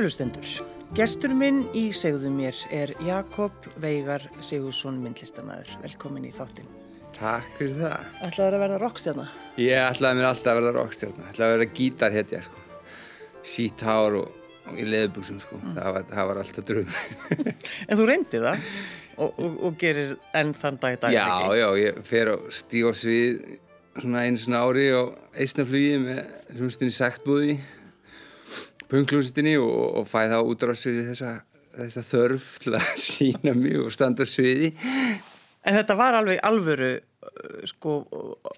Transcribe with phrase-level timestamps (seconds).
[0.00, 0.46] Kærulustendur,
[0.96, 5.74] gestur minn í segðu mér er Jakob Veigar Sigursson myndlistamæður.
[5.82, 6.70] Velkomin í þáttinn.
[7.12, 8.06] Takk fyrir það.
[8.24, 9.26] Ætlaður að verða rockstjarna?
[9.60, 11.26] Ég ætlaði mér alltaf að verða rockstjarna.
[11.28, 12.64] Ætlaði að verða gítarhetja, sko.
[13.50, 15.60] Sítt hár og, og í leðbuksum, sko.
[15.60, 15.74] Mm.
[15.76, 16.94] Það, var, það var alltaf drömm.
[17.90, 18.64] en þú reyndi það
[19.18, 21.50] og, og, og gerir enn þann dag í dag, já, ekki?
[21.60, 23.44] Já, já, ég fer á stígósvið
[24.00, 26.24] svona einu svona ári á eisnaflugi með
[26.56, 27.58] hljómsdunni Sæktbúði
[28.90, 31.34] punklúsitinni og, og fæ það útráðsir í þessa,
[31.76, 34.72] þessa þörf til að sína mig og standa sviði.
[35.60, 38.00] En þetta var alveg alvöru uh, sko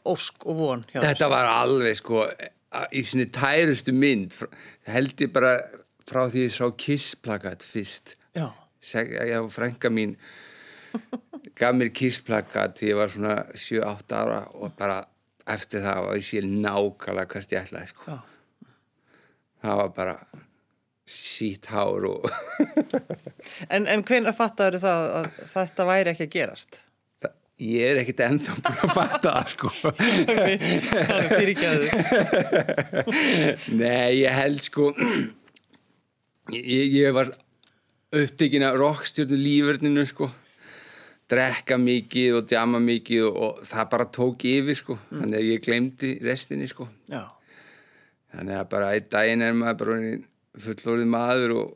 [0.08, 2.24] ósk og von Þetta var alveg sko
[2.94, 4.38] í sinni tærustu mynd
[4.88, 5.56] held ég bara
[6.08, 8.16] frá því ég sá Kiss-plakat fyrst.
[8.36, 8.48] Já.
[8.82, 10.16] Já, frænka mín
[11.58, 15.02] gaf mér Kiss-plakat ég var svona 7-8 ára og bara
[15.52, 18.14] eftir það var ég sér nákvæmlega hvert ég ætlaði sko.
[18.14, 18.31] Já
[19.62, 20.16] það var bara
[21.08, 22.26] sítt hár og
[23.74, 26.80] En, en hvernig fattar það að þetta væri ekki að gerast?
[27.22, 27.32] Það,
[27.66, 29.72] ég er ekkert ennþá búin að fatta það sko.
[29.82, 31.88] Það er fyrir ekki að þau
[33.82, 34.90] Nei, ég held sko
[36.52, 37.32] ég, ég var
[38.12, 40.30] upptekinn af rockstjórnu lífurninu sko.
[41.32, 44.98] Drekka mikið og djama mikið og, og það bara tók yfir sko.
[44.98, 45.22] Mm.
[45.22, 46.90] þannig að ég glemdi restinni sko.
[47.10, 47.24] Já
[48.32, 50.12] þannig að bara einn daginn er maður bara
[50.66, 51.74] fullorðið maður og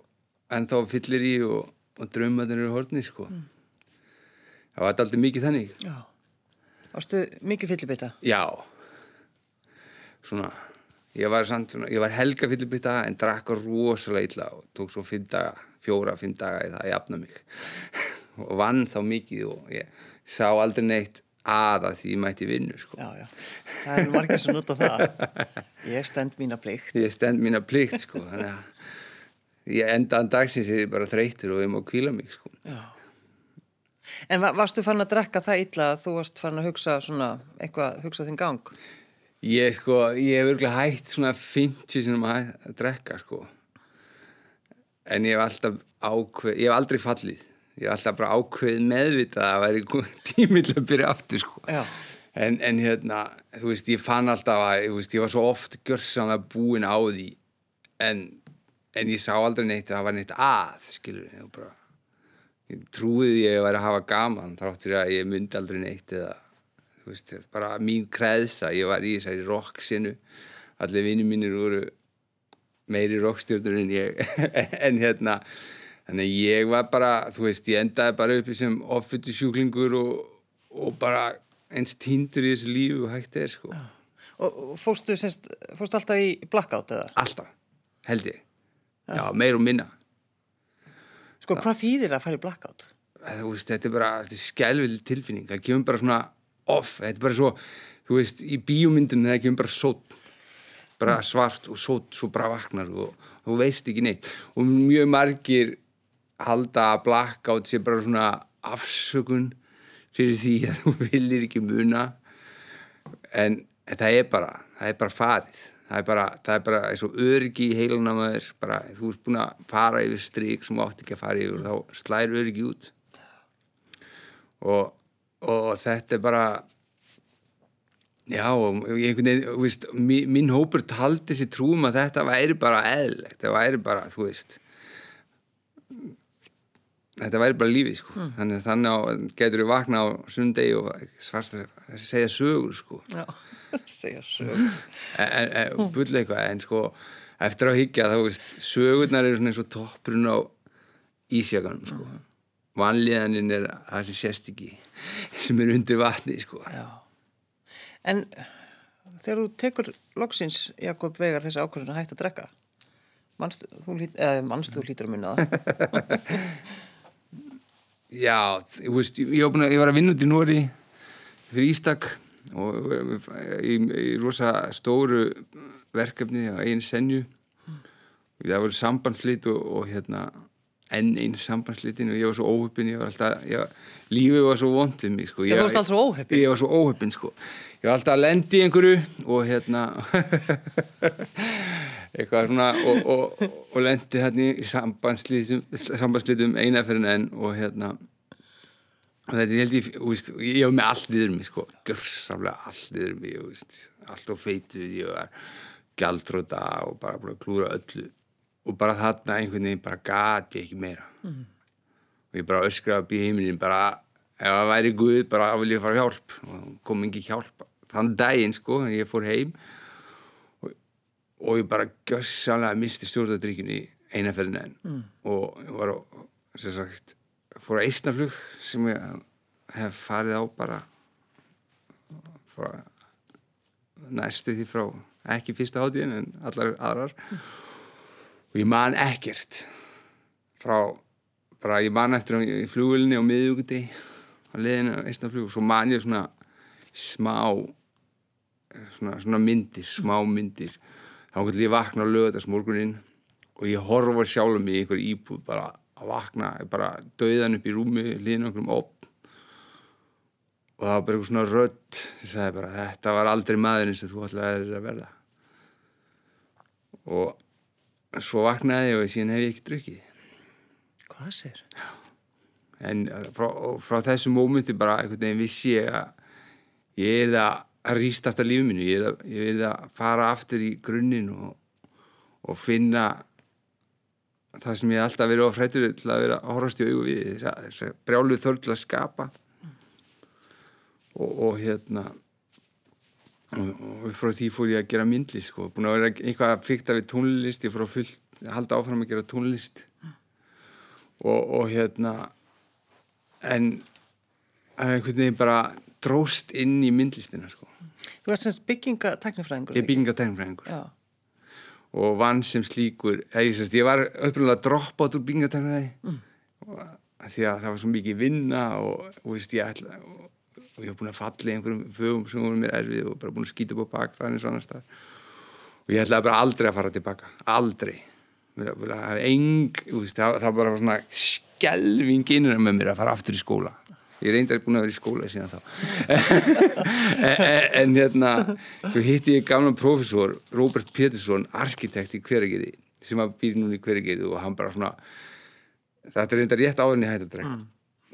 [0.57, 3.29] ennþá fyllir í og, og drömmaður eru hortni sko.
[3.31, 3.45] Mm.
[4.75, 5.77] það var alltaf mikið þannig.
[5.85, 5.97] Já,
[6.97, 8.15] ástu mikið fyllibita?
[8.25, 8.43] Já.
[10.27, 10.51] Svona
[11.17, 15.27] ég var, svona, ég var helga fyllibita en drakka rosalega illa og tók svo fimm
[15.31, 17.41] daga, fjóra, fimm daga í það að jafna mig.
[18.45, 19.93] Og vann þá mikið og ég
[20.29, 22.99] sá aldrei neitt aða því mætti vinnu sko.
[22.99, 23.27] Já, já,
[23.85, 25.05] það er margir sem nota það.
[25.95, 26.93] Ég stend mína plikt.
[26.99, 31.65] Ég stend mína plikt sko þannig að ég endaðan dagsins er ég bara þreytur og
[31.65, 32.51] ég má kvíla mig sko.
[32.67, 32.79] Já.
[34.31, 37.99] En varstu fann að drekka það illa að þú varst fann að hugsa svona eitthvað,
[38.05, 38.71] hugsa þinn gang?
[39.47, 43.43] Ég sko, ég hef örgulega hægt svona 50 sinum að drekka sko.
[45.11, 47.45] En ég hef alltaf ákveð, ég hef aldrei fallið
[47.81, 51.65] ég alltaf bara ákveð meðvitað að það væri tímill að byrja aftur sko.
[52.37, 53.23] En, en hérna,
[53.57, 57.31] þú veist, ég fann alltaf að, veist, ég var svo oft görsanlega búin á því
[58.05, 58.23] en,
[58.97, 61.73] en ég sá aldrei neitt að það var neitt að, skilur ég bara
[62.73, 66.35] ég trúið ég að vera að hafa gaman þáttur að ég myndi aldrei neitt eða,
[67.03, 70.17] þú veist, bara mín kreðsa ég var í þessari rocksinu
[70.83, 71.85] allir vinni mínir voru
[72.93, 74.21] meiri rockstjórnur en ég
[74.87, 75.41] en hérna
[76.07, 80.25] þannig ég var bara, þú veist, ég endaði bara uppi sem offutu sjúklingur og,
[80.77, 81.29] og bara
[81.75, 83.73] eins týndur í þessu lífu og hægt er sko.
[84.37, 87.09] Og fóstu, semst, fóstu alltaf í blackout eða?
[87.23, 87.49] Alltaf,
[88.11, 88.43] held ég.
[89.07, 89.89] Já, Já meir og minna.
[91.43, 92.89] Sko, hvað þýðir að fara í blackout?
[93.27, 96.21] Þú veist, þetta er bara, þetta er skælvill tilfinning, það kemur bara svona
[96.71, 97.51] off, þetta er bara svo,
[98.07, 100.17] þú veist, í bíómyndunum það kemur bara sót,
[101.01, 104.31] bara svart og sót, svo bara vaknar og þú veist ekki neitt.
[104.55, 105.75] Og mjög margir
[106.45, 108.27] halda að blackout sé bara svona
[108.67, 109.51] afsökun
[110.17, 112.07] fyrir því að þú viljir ekki muna.
[113.33, 115.65] En það er bara það er bara farið.
[115.87, 119.21] Það er bara, það er bara eins og örgi í heiluna maður bara, þú ert
[119.27, 122.65] búin að fara yfir stryk sem átt ekki að fara yfir og þá slæður örgi
[122.67, 122.89] út.
[124.67, 124.89] Og,
[125.47, 126.43] og þetta er bara
[128.27, 132.59] já, og einhvern veginn, þú veist mín, mín hópur taldi sér trúum að þetta væri
[132.59, 134.59] bara eðlegt, það væri bara, þú veist
[137.27, 138.15] þetta væri bara lífið sko.
[138.17, 138.33] Mm.
[138.39, 138.99] þannig að þannig á,
[139.41, 140.89] getur við vakna á sundegi og
[141.23, 143.03] svarst að segja sögur sko.
[143.13, 143.25] Já,
[143.99, 144.67] segja sögur.
[145.23, 146.83] En, en, og bulla eitthvað en sko
[147.47, 150.39] eftir að higgja þá veist sögurnar eru svona eins og toppurinn á
[151.37, 152.05] ísjaganum sko.
[152.07, 152.21] Mm.
[152.81, 154.71] vanlíðaninn er það sem sést ekki
[155.49, 156.63] sem er undir vatni sko.
[156.71, 156.87] Já.
[158.07, 158.25] en
[159.23, 162.49] þegar þú tekur loksins Jakob Vegar þessi ákvörðun að hægt að drekka
[163.41, 166.05] mannstu þú, lít, þú lítur að munna það
[168.15, 170.61] Já, ég, veist, ég, ég, að, ég var að vinna út í Nóri
[171.51, 172.07] fyrir Ístak
[172.55, 172.87] og
[173.59, 175.25] í, í rosa stóru
[175.97, 177.25] verkefni á einn senju
[177.67, 180.29] og það voru sambandslit og, og hérna
[180.95, 183.43] enn einn sambandslitin og ég var svo óhöppin ég var alltaf,
[184.15, 185.43] lífið var svo vondið mig sko.
[185.43, 185.57] Ég?
[186.45, 187.33] Ég var svo óhöppin sko
[187.81, 189.89] ég var alltaf að lendi einhverju og hérna
[192.17, 197.95] eitthvað svona og, og, og lendi hérna í sambandslitum einaferðin enn og hérna
[199.27, 202.91] og þetta er held ég, víst, ég hef með allt yfir mig sko, görsamlega allt
[202.95, 205.33] yfir mig víst, allt á feitu ég var
[205.97, 208.11] gældróta og bara klúra öllu.
[208.67, 211.07] Og bara þarna einhvern veginn bara gati ekki meira.
[211.27, 213.81] Og ég bara öskraði upp í heiminin bara
[214.37, 216.37] ef það væri Guð bara vil ég fara hjálp.
[216.47, 217.67] Og kom ekki hjálp.
[217.93, 219.76] Þann daginn sko, ég fór heim og,
[221.41, 223.81] og ég bara gjössanlega misti stjórnadrykjunni
[224.17, 225.01] einaferðin enn mm.
[225.29, 225.97] og var á,
[226.57, 227.17] sem sagt
[227.61, 229.03] fór að eistnaflug sem ég
[229.77, 230.81] hef farið á bara
[232.53, 232.71] frá
[234.07, 234.85] næstu því frá
[235.37, 237.49] ekki fyrsta hátíðin en allar aðrar mm.
[238.53, 239.65] og ég man ekkert
[240.63, 240.79] frá
[241.63, 243.83] bara ég man eftir í flugulni á miðjúkuti
[244.53, 246.27] á leðinu eistnaflug og svo man ég svona
[246.97, 247.37] smá
[248.97, 250.77] svona, svona myndir, smá myndir
[251.37, 252.95] þá kannski ég vakna á lögadagsmorgunin
[253.61, 255.67] og ég horfa sjálf mig í einhver íbúð bara
[255.97, 259.11] að vakna, bara döðan upp í rúmi líðin okkur um opn
[260.77, 264.11] og það var bara eitthvað svona rödd sem sagði bara þetta var aldrei maðurinn sem
[264.11, 265.07] þú ætlaði að verða.
[267.17, 270.03] Og svo vaknaði ég og síðan hef ég ekki drukkið.
[271.13, 271.63] Hvað sér?
[272.85, 273.07] En
[273.37, 273.49] frá,
[273.81, 276.13] frá þessu mómenti bara einhvern veginn vissi ég að
[277.01, 278.85] ég er það að rýsta aftur lífið mínu.
[278.87, 281.57] Ég er það, ég er að fara aftur í grunninn og,
[282.47, 283.07] og finna
[284.63, 287.25] það sem ég alltaf verið á frættur til að vera að horfast í augu við
[287.43, 289.29] þess að brjáluð þörf til að skapa.
[291.17, 292.05] Og, og hérna
[293.57, 293.69] og,
[294.05, 297.03] og frá því fór ég að gera myndlist sko, búin að vera eitthvað fyrkt af
[297.13, 299.87] tónlist, ég fór að halda áfram að gera tónlist.
[301.25, 302.13] Og hérna
[303.47, 303.77] en
[304.77, 305.61] einhvern veginn bara
[306.05, 307.69] dróst inn í myndlistina sko.
[308.25, 310.77] Þú ert semst byggingateknifræðingur Ég er byggingateknifræðingur
[311.97, 316.19] og vann sem slíkur ég, semst, ég var uppröðulega dropp át úr byggingateknifræði mm.
[317.25, 320.27] því að það var svo mikið vinna og, og, veist, ég, ætla, og,
[320.67, 323.37] og ég hef búin að falla í einhverjum fögum sem voru mér erfið og bara
[323.37, 324.93] búin að skýta upp á bak það eins og annar stað
[325.87, 327.29] og ég ætlaði bara aldrei að fara tilbaka.
[327.47, 327.97] Aldrei.
[328.57, 333.71] Það var bara svona skelving innra með mér að fara aftur í skóla
[334.25, 335.59] ég reyndar búin að vera í skóla síðan þá
[337.29, 338.33] en, en hérna
[338.95, 342.73] hitti ég gamla profesor Robert Petersson, arkitekt í Hveragerði
[343.05, 344.93] sem að býr núna í Hveragerði og hann bara svona
[346.07, 347.65] þetta er reyndar rétt áðurinn í hættadreng mm.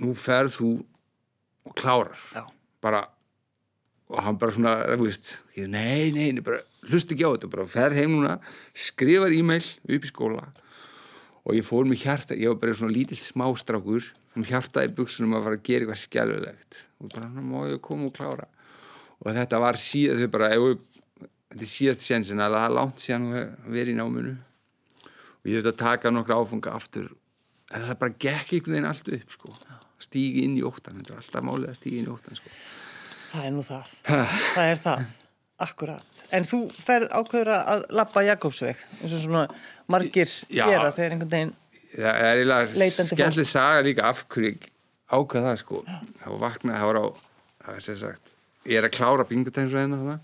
[0.03, 0.71] nú ferð þú
[1.69, 2.47] og klárar Já.
[2.83, 3.07] bara
[4.13, 6.61] og hann bara svona, þú veist nei, nei, nei, bara
[6.91, 8.37] hlust ekki á þetta bara ferð heim núna,
[8.77, 10.51] skrifar e-mail upp í skóla
[11.43, 15.37] og ég fór með hjarta, ég var bara svona lítill smástrákur um hjarta í buksunum
[15.37, 18.47] að fara að gera eitthvað skjálfilegt og bara hann má ég koma og klára.
[19.23, 21.01] Og þetta var síðan þau bara ef,
[21.53, 24.37] þetta er síðast sensin að það er langt síðan að vera í náminu.
[25.43, 27.11] Og ég þurfti að taka nokkru áfunga aftur.
[27.73, 29.57] En það bara gekk einhvern veginn allt upp sko.
[30.03, 32.55] stígi inn í óttan þetta er alltaf málið að stígi inn í óttan sko.
[33.33, 33.93] Það er nú það,
[34.57, 35.05] það er það
[35.63, 39.47] Akkurat, en þú ferð ákveður að lappa Jakobsveg eins og svona
[39.93, 40.65] margir Já.
[40.67, 41.57] gera þegar einhvern veginn
[41.93, 44.71] það er eiginlega Leitandi skemmtileg saga líka af hverju ég
[45.13, 45.83] ákvað það sko.
[46.23, 47.07] Þá vaknaði, það var á
[47.63, 48.33] það er sem sagt,
[48.69, 50.17] ég er að klára bingatænsræðina þarna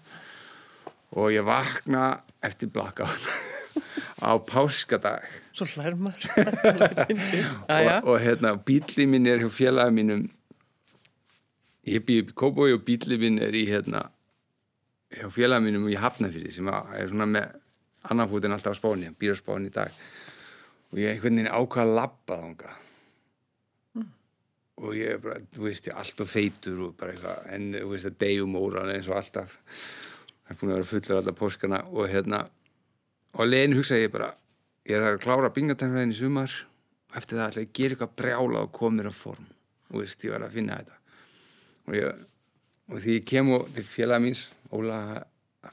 [1.18, 2.06] og ég vakna
[2.44, 3.28] eftir blackout
[4.28, 5.28] á páskadag.
[5.56, 6.18] Svo hlærmar
[7.74, 10.28] og, og hérna bíli minn er hjá félagi mínum.
[11.88, 14.06] Ég býð upp í Kóboi og bíli minn er í hérna
[15.14, 17.56] hjá félagi mínum í Hafnafyrði sem er svona með
[18.08, 19.94] annarfútin alltaf á spáni, býr á spáni í dag.
[20.92, 22.74] Og ég einhvern veginn ákvað að labba þánga
[23.98, 24.10] mm.
[24.84, 27.90] og ég er bara, þú veist, ég er alltaf feitur og bara eitthvað, en þú
[27.92, 29.58] veist, að degjum óran eins og alltaf.
[30.48, 32.44] Það er búin að vera fullur alltaf póskana og hérna
[33.34, 34.32] og að leginn hugsa ég bara
[34.88, 36.54] ég er að klára bingatæmræðin í sumar
[37.10, 39.44] og eftir það ætla ég að gera eitthvað brjála og koma mér á form.
[39.92, 40.96] Og veist, ég var að finna þetta.
[41.88, 42.24] Og, ég,
[42.88, 44.42] og því ég kem og til félag míns
[44.76, 44.98] Óla,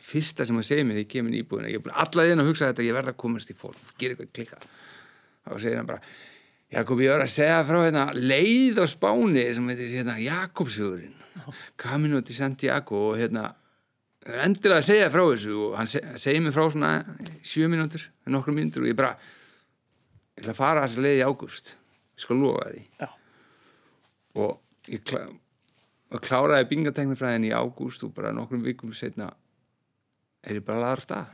[0.01, 2.31] fyrsta sem að segja mig því ég kem inn í íbúðina, ég er búin allar
[2.31, 4.61] inn að hugsa þetta ég verða að komast í form, gera eitthvað klikka.
[5.45, 6.01] Þá segir hann bara
[6.73, 11.13] Jakob, ég var að segja frá hérna leið á spáni sem heitir hérna Jakobsfjörðin
[11.77, 13.51] Camino di Santiago og hérna
[14.25, 16.91] endilega að segja frá þessu og hann seg, segir mig frá svona
[17.45, 19.13] sjö mínútur, nokkru mínútur og ég bara
[20.35, 22.83] ég ætla að fara að þessa leið í ágúst ég skal lofa því.
[23.03, 23.09] Já.
[24.41, 25.21] og ég klá,
[26.13, 29.31] og kláraði bingateknifræðin í ágúst og bara nokkrum vikum setna
[30.45, 31.25] er ég bara laður stað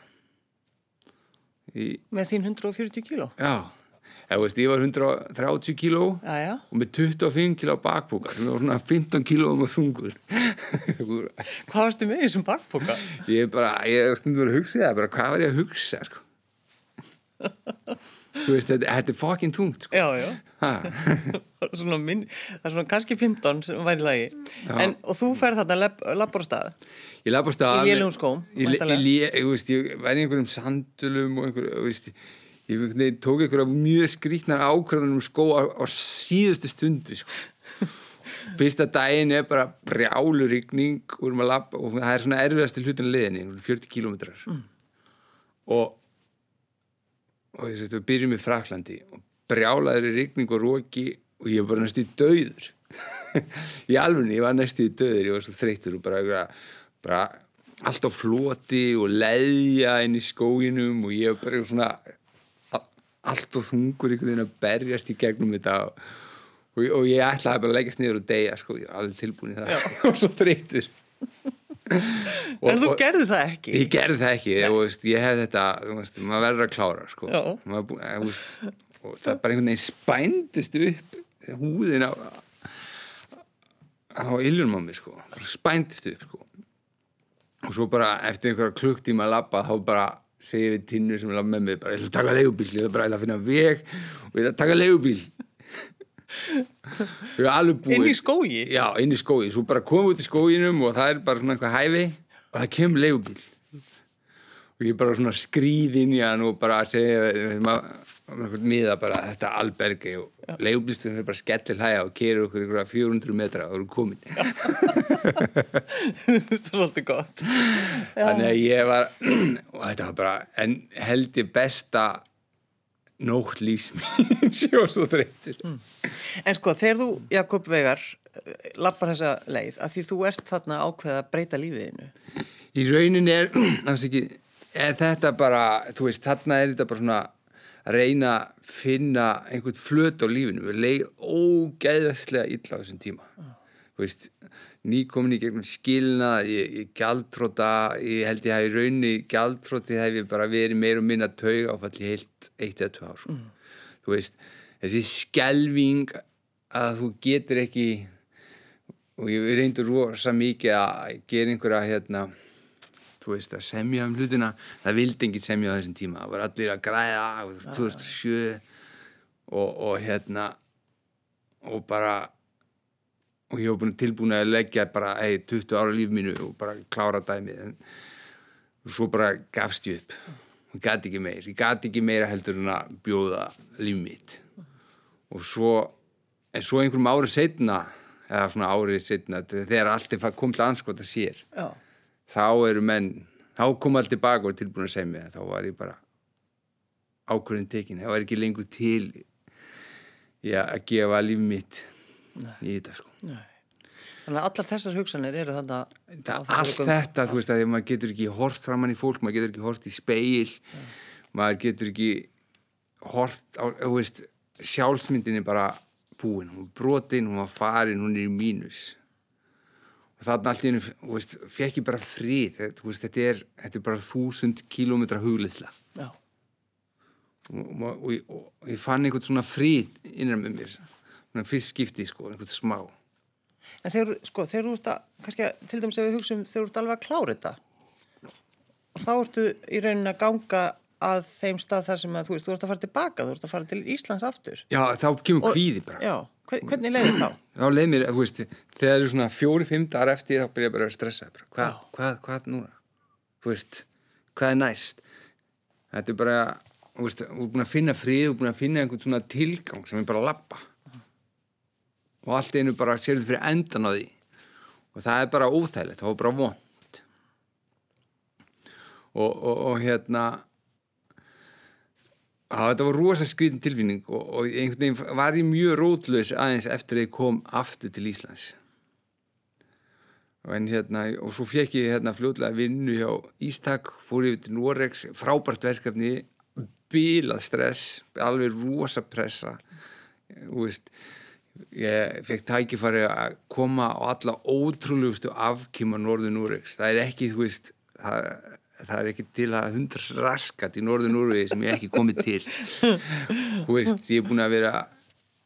[1.75, 3.55] í, með þín 140 kíló já
[4.31, 6.53] Ég, veist, ég var 130 kíló já, já.
[6.71, 10.15] og með 25 kíló bakpóka sem var svona 15 kíló um að þungur
[11.67, 12.95] Hvað varstu með þessum bakpóka?
[13.27, 15.99] Ég er bara, ég er stundum að hugsa það bara, hvað var ég að hugsa
[16.07, 16.23] sko?
[18.31, 19.95] Þú veist, þetta, er fokkin tungt sko.
[19.97, 20.29] Já, já.
[22.07, 24.27] Minn, Það er svona kannski 15 sem væri lagi.
[24.71, 26.69] En, og þú ferð þarna labbur á stað
[27.25, 32.13] Ég labbur á stað Í lélugum skóm Ég, væri í einhverjum sandulum og einhverjum, veist
[32.71, 37.29] ég tók einhverja mjög skrítnar ákvörðunum um skó á, á síðustu stundu sko.
[38.59, 44.45] fyrsta daginn er bara brjálu rigning og það er svona erfiðasti hlutin liðinni, 40 kílómetrar.
[44.47, 44.61] Mm.
[45.75, 45.97] og
[47.59, 51.07] og ég seti við byrjum í Fraklandi og brjálaður í rigning og róki
[51.41, 52.69] og ég var bara næstu í döður
[53.91, 56.45] í alfunni, ég var næstu í döður ég var svo þreytur og bara,
[57.03, 57.21] bara
[57.89, 61.91] allt á floti og leiðja inn í skóginum og ég var bara svona
[63.31, 66.05] allt og þungur einhvern veginn að berjast í gegnum þetta og,
[66.77, 69.53] og, og ég ætlaði bara að leggast niður og deyja sko, ég var alveg tilbúin
[69.53, 69.89] í það.
[70.09, 70.87] Og svo þreytur
[72.71, 73.73] En þú gerði það ekki?
[73.79, 75.65] Ég gerði það ekki, ég, veist, ég hef þetta,
[75.97, 77.31] veist, maður verður að klára sko.
[77.65, 78.61] maður, veist,
[79.01, 81.19] og það er bara einhvern veginn spændist upp
[81.61, 82.11] húðin á
[84.11, 85.15] á illunum á mig sko,
[85.47, 86.41] spændist upp sko.
[87.67, 90.05] Og svo bara eftir einhverja klukktíma að lappa þá bara
[90.41, 92.87] segja við tinnu sem er að með mig bara ég ætla að taka leigubíl, ég
[92.87, 94.77] ætla bara að finna veg og ég ætla að taka
[97.37, 98.65] leigubíl inn í skógi?
[98.73, 101.43] já, inn í skógi, svo bara komum við út í skóginum og það er bara
[101.43, 102.05] svona eitthvað hæfi
[102.51, 103.41] og það kemur leigubíl
[104.81, 107.29] og ég bara svona skrýð inn í hann og bara segja
[108.61, 113.35] miða bara þetta albergi og leigubílstöðum er bara skellir hæga og kerur okkur ykkur 400
[113.37, 114.19] metra og eru komin.
[116.25, 117.43] Þetta er svolítið gott.
[118.15, 119.09] Þannig að ég var
[119.75, 120.77] og þetta var bara en
[121.09, 122.05] held ég besta
[123.25, 125.77] nótt lífsmín sjó svo þreytur mm.
[126.45, 128.03] En sko, þegar þú, Jakob Vegar
[128.79, 132.09] lappar þessa leið, að því þú ert þarna ákveð að breyta lífiðinu
[132.71, 133.51] Í raunin er,
[133.91, 134.23] ekki,
[134.79, 135.63] er þetta bara,
[135.97, 137.21] þú veist, þarna er þetta bara svona
[137.81, 143.25] að reyna að finna einhvern flöt á lífinu við leið ógæðaslega illa á þessum tíma
[143.25, 143.49] mm.
[144.01, 144.29] Veist,
[144.87, 150.29] nýkomin í gegnum skilna ég, ég gældtróta, ég held ég hafi raunni gældtróti hef ég
[150.31, 153.35] bara verið meir og minna taug áfalli heilt eitt eða tvö ár sko.
[153.37, 153.77] mm.
[154.05, 154.39] þú veist,
[154.81, 156.15] þessi skelving
[156.81, 157.87] að þú getur ekki
[159.21, 162.25] og ég reyndur rosa mikið að gera einhverja hérna
[163.21, 166.45] þú veist að semja um hlutina það vildi enginn semja á þessum tíma það var
[166.47, 167.25] allir að græða
[167.67, 168.37] 2007
[169.51, 170.47] og, og hérna
[171.69, 172.15] og bara
[173.51, 177.21] og ég búin tilbúin að leggja bara hey, 20 ára líf mínu og bara klára
[177.25, 177.75] dæmi en
[178.87, 180.15] svo bara gafst ég upp.
[180.71, 183.47] Ég gæti ekki meir, ég gæti ekki meira heldur en að bjóða
[183.83, 184.37] líf mitt.
[185.31, 185.73] Og svo
[186.55, 187.81] en svo einhverjum árið setna
[188.31, 191.67] eða svona árið setna þegar allt er komið til anskota sér já.
[192.31, 193.11] þá eru menn
[193.57, 195.97] þá kom allt tilbaka og tilbúin að segja mig þá var ég bara
[197.31, 199.11] ákveðin tekin, það var ekki lengur til
[200.43, 201.81] já, að gefa líf mitt
[202.39, 202.53] Nei.
[202.61, 203.13] í þetta sko.
[203.27, 203.41] Nei.
[204.21, 208.13] Þannig að allar þessar hugsanir eru þannig að allt þetta, þú veist að maður getur
[208.13, 210.83] ekki hort framann í fólk, maður getur ekki hort í speil Nei.
[211.39, 212.11] maður getur ekki
[213.11, 214.21] hort á, þú veist
[214.61, 215.71] sjálfsmyndin er bara
[216.21, 218.91] búin, hún er brotin, hún var farin, hún er í mínus.
[220.21, 223.45] Og þannig allt í hennu, þú veist, fekk ég bara frið, þetta, veist, þetta, er,
[223.63, 225.71] þetta er bara þúsund kílómetra hugleisla
[227.51, 230.75] og, og, og, og ég fann einhvern svona frið innan með mér,
[231.47, 232.79] fyrst skipti sko, einhvern smá
[233.85, 236.69] En þegar, sko, þegar þú ert að, kannski til dæmis ef við hugsaum, þegar þú
[236.69, 237.53] ert alveg að klára þetta
[238.91, 240.63] og þá ertu í raunin að ganga
[241.01, 243.45] að þeim stað þar sem að þú veist, þú ert að fara tilbaka, þú ert
[243.45, 246.15] að fara til Íslands aftur Já, þá kemur kvíði bara Já
[246.51, 247.27] Hvernig leiði þá?
[247.55, 248.41] Þá leiði mér, þú veist,
[248.75, 251.77] þegar það eru svona fjóri-fimm dagar eftir þá byrja ég bara að stressa bara, hvað,
[251.95, 252.73] hvað, hvað núna?
[253.41, 253.79] Þú veist,
[254.35, 254.99] hvað er næst?
[255.95, 256.41] Þetta er bara,
[256.97, 259.21] þú veist, þú er búin að finna frið, þú er búin að finna einhvern svona
[259.31, 260.59] tilgang sem er bara að lappa
[262.27, 264.07] og allt einu bara sér þið fyrir endan á því
[264.91, 267.01] og það er bara óþægilegt, það var bara vond
[269.11, 270.25] og, og, og hérna
[272.51, 276.99] þetta var rosa skriðin tilfinning og, og einhvern veginn var ég mjög rótlaus aðeins eftir
[276.99, 278.51] að ég kom aftur til Íslands.
[280.41, 283.11] Og, hérna, og svo fekk ég hérna fljóðlega vinnu hjá
[283.45, 286.23] Ístak, fór ég til Norex, frábært verkefni,
[286.91, 287.83] bílað stress,
[288.19, 289.53] alveg rosa pressa.
[290.49, 290.89] Veist,
[291.75, 296.77] ég fekk tækifari að koma á alla ótrúlegustu afkima Norður Norex.
[296.79, 298.29] Það er ekki, þú veist, það
[298.85, 302.39] það er ekki til að hundra raskat í norður Núrvegi sem ég ekki komið til.
[303.67, 304.73] Þú veist, ég er búin að vera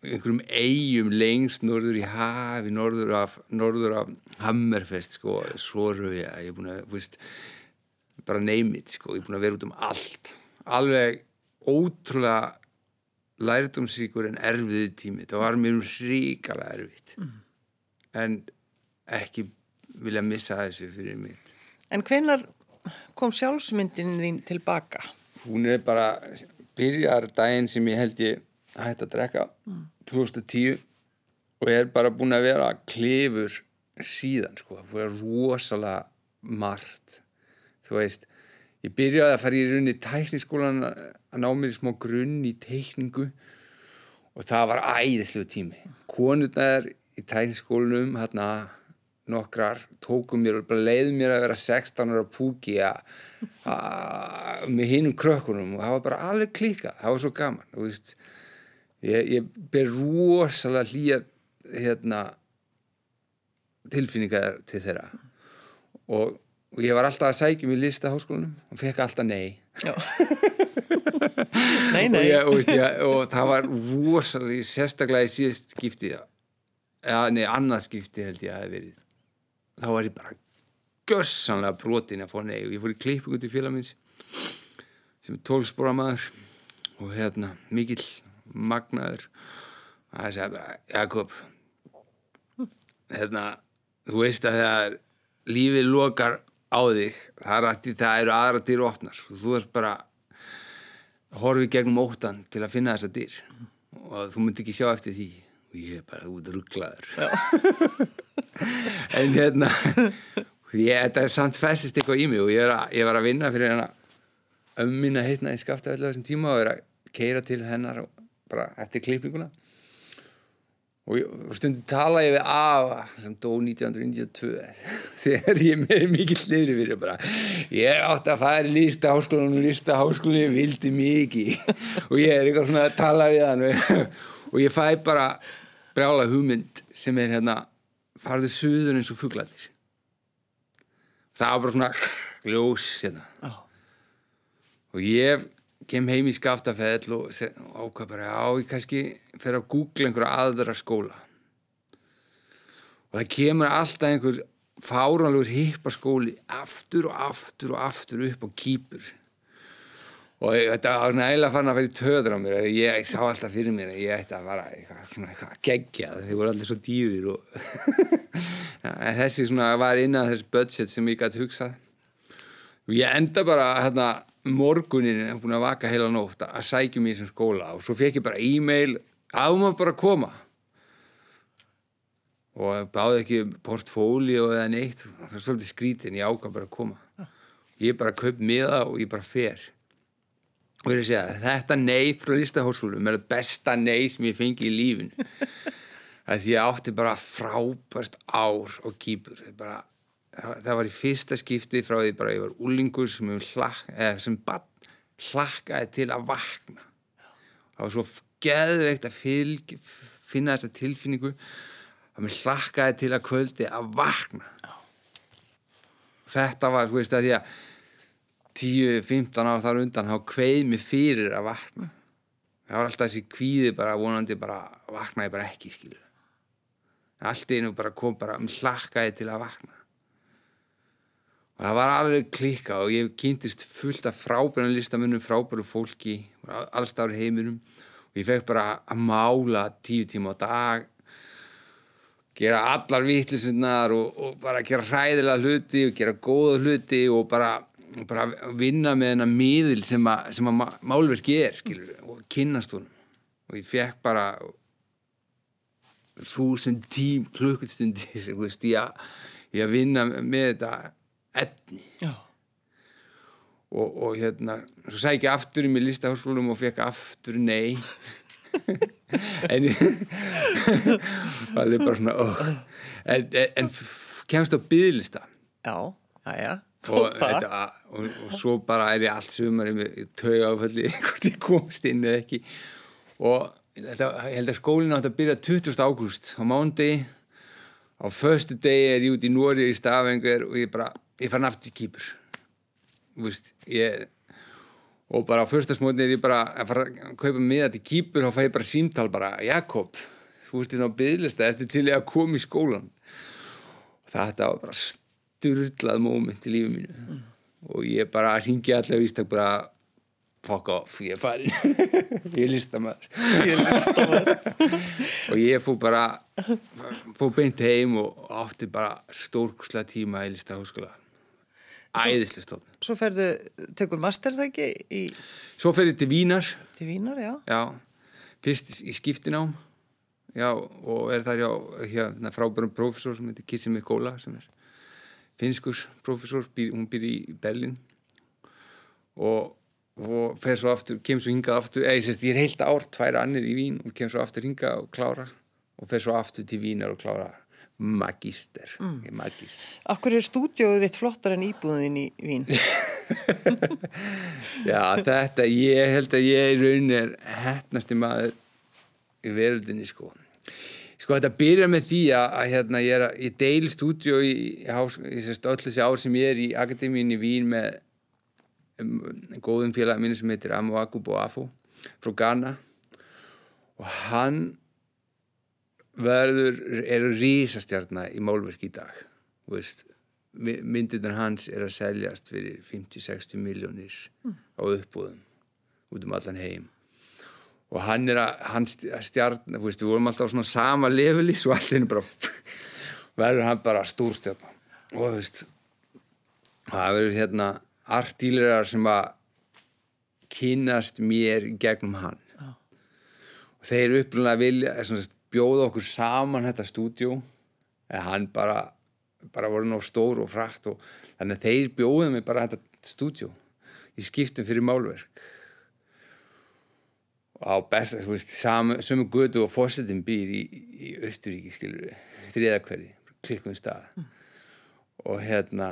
[0.05, 4.11] einhverjum eigum lengst norður í hafi, norður af norður af
[4.43, 7.17] Hammerfest sko, Soröja, ég er búin að veist,
[8.27, 10.35] bara neymit, sko, ég er búin að vera út um allt,
[10.77, 11.23] alveg
[11.65, 12.53] ótrúlega
[13.43, 15.25] lærdumsíkur en erfiðu tími.
[15.29, 17.17] Það var mér ríkala erfitt.
[17.19, 17.33] Mm.
[18.15, 18.35] en
[19.11, 19.43] ekki
[20.01, 21.53] vilja missa þessu fyrir mitt.
[21.91, 22.45] En hvenar
[23.17, 25.03] kom sjálfsmyndin þín tilbaka?
[25.45, 26.15] Hún er bara
[26.77, 28.41] byrjar daginn sem ég held ég
[28.75, 29.45] hætti að drekka
[30.09, 30.79] 2010
[31.61, 33.61] og ég er bara búin að vera klifur
[34.03, 36.01] síðan sko, það er rosalega
[36.41, 37.21] margt
[37.87, 38.27] þú veist
[38.85, 43.27] ég byrjaði að fara í runni tækniskólan að ná mér í smá grunn í teikningu
[44.35, 45.83] og það var æðislegu tími.
[46.11, 48.49] Konurnar í tækniskólanum hérna
[49.31, 52.77] nokkrar tókum mér og leiðum mér að vera 16 ára púki
[54.69, 58.13] með hinnum krökkunum og það var bara alveg klíka það var svo gaman veist,
[59.01, 61.23] ég, ég ber rosalega hlýja
[61.73, 62.21] hérna,
[63.91, 65.05] tilfinningar til þeirra.
[66.13, 66.35] Og,
[66.75, 69.55] og ég var alltaf að sækja mér lista á háskólanum og fekk alltaf nei.
[71.95, 72.19] Nei, nei.
[72.19, 76.11] Og, ég, og, veist, ég, og það var rosalega sérstaklega í síðast skipti
[77.05, 78.97] eða nei, annað skipti held ég að það hef verið.
[79.81, 80.37] Þá var ég bara
[81.11, 82.59] gössanlega brotin að fá nei.
[82.65, 83.93] Og ég fór í klippingu til félagsmins
[85.25, 86.27] sem er tólspóra maður
[87.01, 88.03] og hérna mikill
[88.51, 89.27] magnaður.
[90.11, 91.39] Og það segja bara Jakob
[93.15, 93.45] hérna
[94.09, 94.99] þú veist að þegar
[95.55, 96.39] lífið lokar
[96.71, 99.23] á þig það, er það eru aðra opnar.
[99.29, 99.93] Og þú er bara
[101.41, 103.39] horfið gegnum óttan til að finna þessa dyr.
[104.05, 105.29] Og þú myndi ekki sjá eftir því.
[105.75, 107.07] Og ég er bara út rugglaður
[109.19, 109.67] en hérna
[110.71, 113.51] ég, þetta er samt festist eitthvað í mig og ég, að, ég var að vinna
[113.51, 116.81] fyrir hérna minna heitna í skaftafællu þessum tíma og er að
[117.15, 118.05] keira til hennar
[118.51, 119.49] bara eftir klippinguna
[121.05, 121.19] og,
[121.53, 124.53] stundum tala ég við Ava sem dó 1992
[125.23, 127.17] þegar ég meiri mikið hliðri fyrir bara
[127.73, 131.69] ég átti að fara í lísta háskólan og lísta háskólan ég vildi mikið
[132.09, 133.69] og ég er eitthvað svona að tala við hann.
[134.55, 135.23] Og ég fæ bara
[135.97, 137.57] brjála hugmynd sem er hérna
[138.21, 139.65] farðu suður eins og fugglatir
[141.35, 141.89] það var bara svona
[142.45, 143.25] ljós hérna.
[143.43, 143.57] Oh.
[144.95, 145.43] og ég
[145.89, 149.03] kem heim í skaftafell og ákvað bara já ég kannski
[149.41, 151.15] fer að googla einhverja aðra skóla.
[153.11, 154.41] Og það kemur alltaf einhver
[154.83, 159.05] fáránlegur hippaskóli aftur og aftur og aftur upp á kýpur.
[160.43, 163.53] Og þetta var nægilega fann að vera í töður á mér ég, ég sá alltaf
[163.55, 167.29] fyrir mér að ég ætti að vara eitthvað, eitthvað geggjað þeir voru allir svo dýrir
[167.31, 167.39] og
[168.83, 171.77] ja, þessi svona var innan þess budget sem ég gæti hugsað.
[172.85, 174.09] Og ég enda bara hérna
[174.45, 177.95] morgunin er búin að vaka heila nótt að sækja mér í þessum skóla og svo
[177.97, 178.97] fekk ég bara e-mail
[179.33, 180.31] að maður bara koma.
[182.55, 187.29] Og báði ekki portfólio eða neitt það var svolítið skrítin, ég ákvað bara að koma.
[187.83, 189.59] Ég bara kaup miða og ég bara fer.
[190.85, 194.37] Og ég er að segja þetta nei frá listahóskólum er það besta nei sem ég
[194.37, 195.25] fengi í lífinu.
[196.25, 199.83] Það því ég átti bara frábært ár og kýpur bara,
[200.35, 203.83] það var í fyrsta skipti frá því bara ég var úlingur sem, hlak,
[204.21, 204.37] sem
[205.29, 206.87] hlakkaði til að vakna.
[207.75, 208.05] Það var svo
[208.43, 209.75] geðveikt að fylg,
[210.25, 211.33] finna þessa tilfinningu
[212.15, 214.53] að mér hlakkaði til að kvöldi að vakna.
[216.35, 217.53] Þetta var, þú veist að því að
[218.55, 221.91] 10-15 ára þar undan þá kveið mér fyrir að vakna.
[222.65, 225.99] Það var alltaf þessi kvíði bara vonandi bara vaknaði bara ekki skilu
[227.25, 229.84] allt einu bara kom bara mér hlakkaði til að vakna
[231.59, 237.61] það var alveg klikka og ég kynntist fullt af frábæran listamönnum frábæru fólki allstári heiminum.
[238.11, 240.89] Og ég fekk bara að mála tíu tíma á dag
[242.35, 247.53] gera allar vittlisunnar og, og bara gera hræðilega hluti og gera góða hluti og bara,
[247.95, 248.27] og bara
[248.59, 252.89] vinna með hennar miðil sem að, sem að málverki er skilur, og kynnast hún
[253.45, 254.27] og ég fekk bara
[256.25, 258.31] þúsund tím klukkustundir
[259.55, 260.73] ég að vinna með þetta
[261.41, 261.83] etni
[263.75, 267.75] og, og hérna svo sæk ég aftur í mig listahálskólum og fekk aftur nei.
[269.51, 269.65] En
[271.51, 272.39] það er bara svona oh.
[273.11, 273.25] en,
[273.59, 273.67] en
[274.31, 275.21] kemst á byðlista
[275.65, 275.75] já,
[276.23, 276.53] já, já.
[276.93, 277.59] Og, þetta,
[277.97, 282.03] og, og svo bara er ég allt sumar í tauga áfalli hvort ég komst inn
[282.05, 282.41] eða ekki.
[283.25, 283.47] Og
[283.79, 285.79] þetta, ég held að skólinn átt að byrja 20.
[285.81, 286.91] ágúst á mándi
[287.97, 291.47] á förstu degi er ég út í Nóri í Stafengur og ég bara, ég fann
[291.47, 292.05] aftur kýpur.
[293.15, 294.07] Þú veist, ég
[295.09, 298.33] og bara á fyrstasmótin er ég bara að fara að kaupa miða til kýpur og
[298.33, 299.93] fæ ég bara símtal bara Jakob,
[300.47, 304.59] þú ert í þá bygglista eftir til ég að koma í skólan og þetta var
[304.65, 306.97] bara styrlað móment í lífið mínu.
[307.05, 307.23] Mm.
[307.69, 309.49] og ég bara ringi allavega vístak bara
[310.45, 311.53] fuck off, ég er farin
[312.35, 313.07] ég er listamæður
[315.33, 316.03] og ég fó bara
[317.17, 320.93] fó beint heim og átti bara stórkuslega tíma í listahóskóla
[322.03, 322.79] æðislega stofnun.
[322.83, 323.27] Svo ferðu,
[323.79, 325.03] tekur master það ekki í,
[325.57, 326.49] svo fer ég til Vínar.
[326.77, 327.33] Til Vínar, já.
[327.49, 327.61] já,
[328.45, 329.53] fyrst í skiptinám.
[330.35, 331.49] Já, og er þar já
[331.93, 334.49] hérna frábærum prófessor sem heitir Kissimir Góla sem er
[335.39, 337.77] finskur prófessor, býr, hún býr í Berlin
[339.15, 339.55] og,
[339.95, 342.83] og fer svo aftur, kemur svo hingað aftur eða ég sést, ég er heilt ár,
[342.91, 345.29] tvær annir í Vín og kemur svo aftur hingað og klára
[345.79, 347.29] og fer svo aftur til Vínar og klára
[347.77, 349.09] magister, mm.
[349.11, 352.45] magister Akkur er stúdjóið þitt flottar en íbúðin í Vín?
[354.69, 357.11] Já, þetta, ég held að ég í raunin er
[357.43, 358.31] hefnasti maður
[359.25, 360.13] í veröldinni, sko.
[360.95, 364.33] Sko, þetta byrjar með því að, að hérna, ég, er, ég deil stúdíu í,
[364.63, 367.81] í, í öll þessi ár sem ég er í Akademíin í Vín með
[368.81, 368.99] um,
[369.43, 371.49] góðum félag mínu sem heitir Amu Akubo Afo
[371.99, 372.55] frá Ghana
[373.75, 374.39] og hann
[375.95, 378.93] verður, eru rísastjarnar í málverk í dag,
[380.35, 383.95] myndirnar hans er að seljast fyrir 50-60 miljónir
[384.59, 385.21] á uppbúðum
[385.95, 386.69] út um allan heim.
[387.71, 390.91] Og hann er að hann stjarn, þú veist, við vorum alltaf á svona sama
[391.39, 392.03] svo allt henni bara
[393.21, 394.51] verður hann bara stúrstjarn
[394.95, 395.45] og þú veist
[396.69, 397.47] það verður hérna
[397.85, 399.13] artílirar sem að
[400.35, 402.19] kynast mér gegnum hann.
[403.61, 407.19] Og þeir upprunlega vilja er svona, bjóða okkur saman þetta stúdjó
[407.89, 408.59] en hann bara
[409.33, 410.81] bara voru ná stór og frætt og
[411.17, 413.31] þannig að þeir bjóða mig bara þetta stúdjó
[413.95, 415.23] í skiptum fyrir málverk.
[417.35, 418.77] Og á besta, þú veist, samu,
[419.11, 420.43] götu og fósettin býr í,
[420.87, 421.97] í Östuríki, skilur við,
[422.35, 422.91] þriðakverði
[423.25, 423.89] klikkum stað.
[423.95, 424.11] Mm.
[425.05, 425.69] og hérna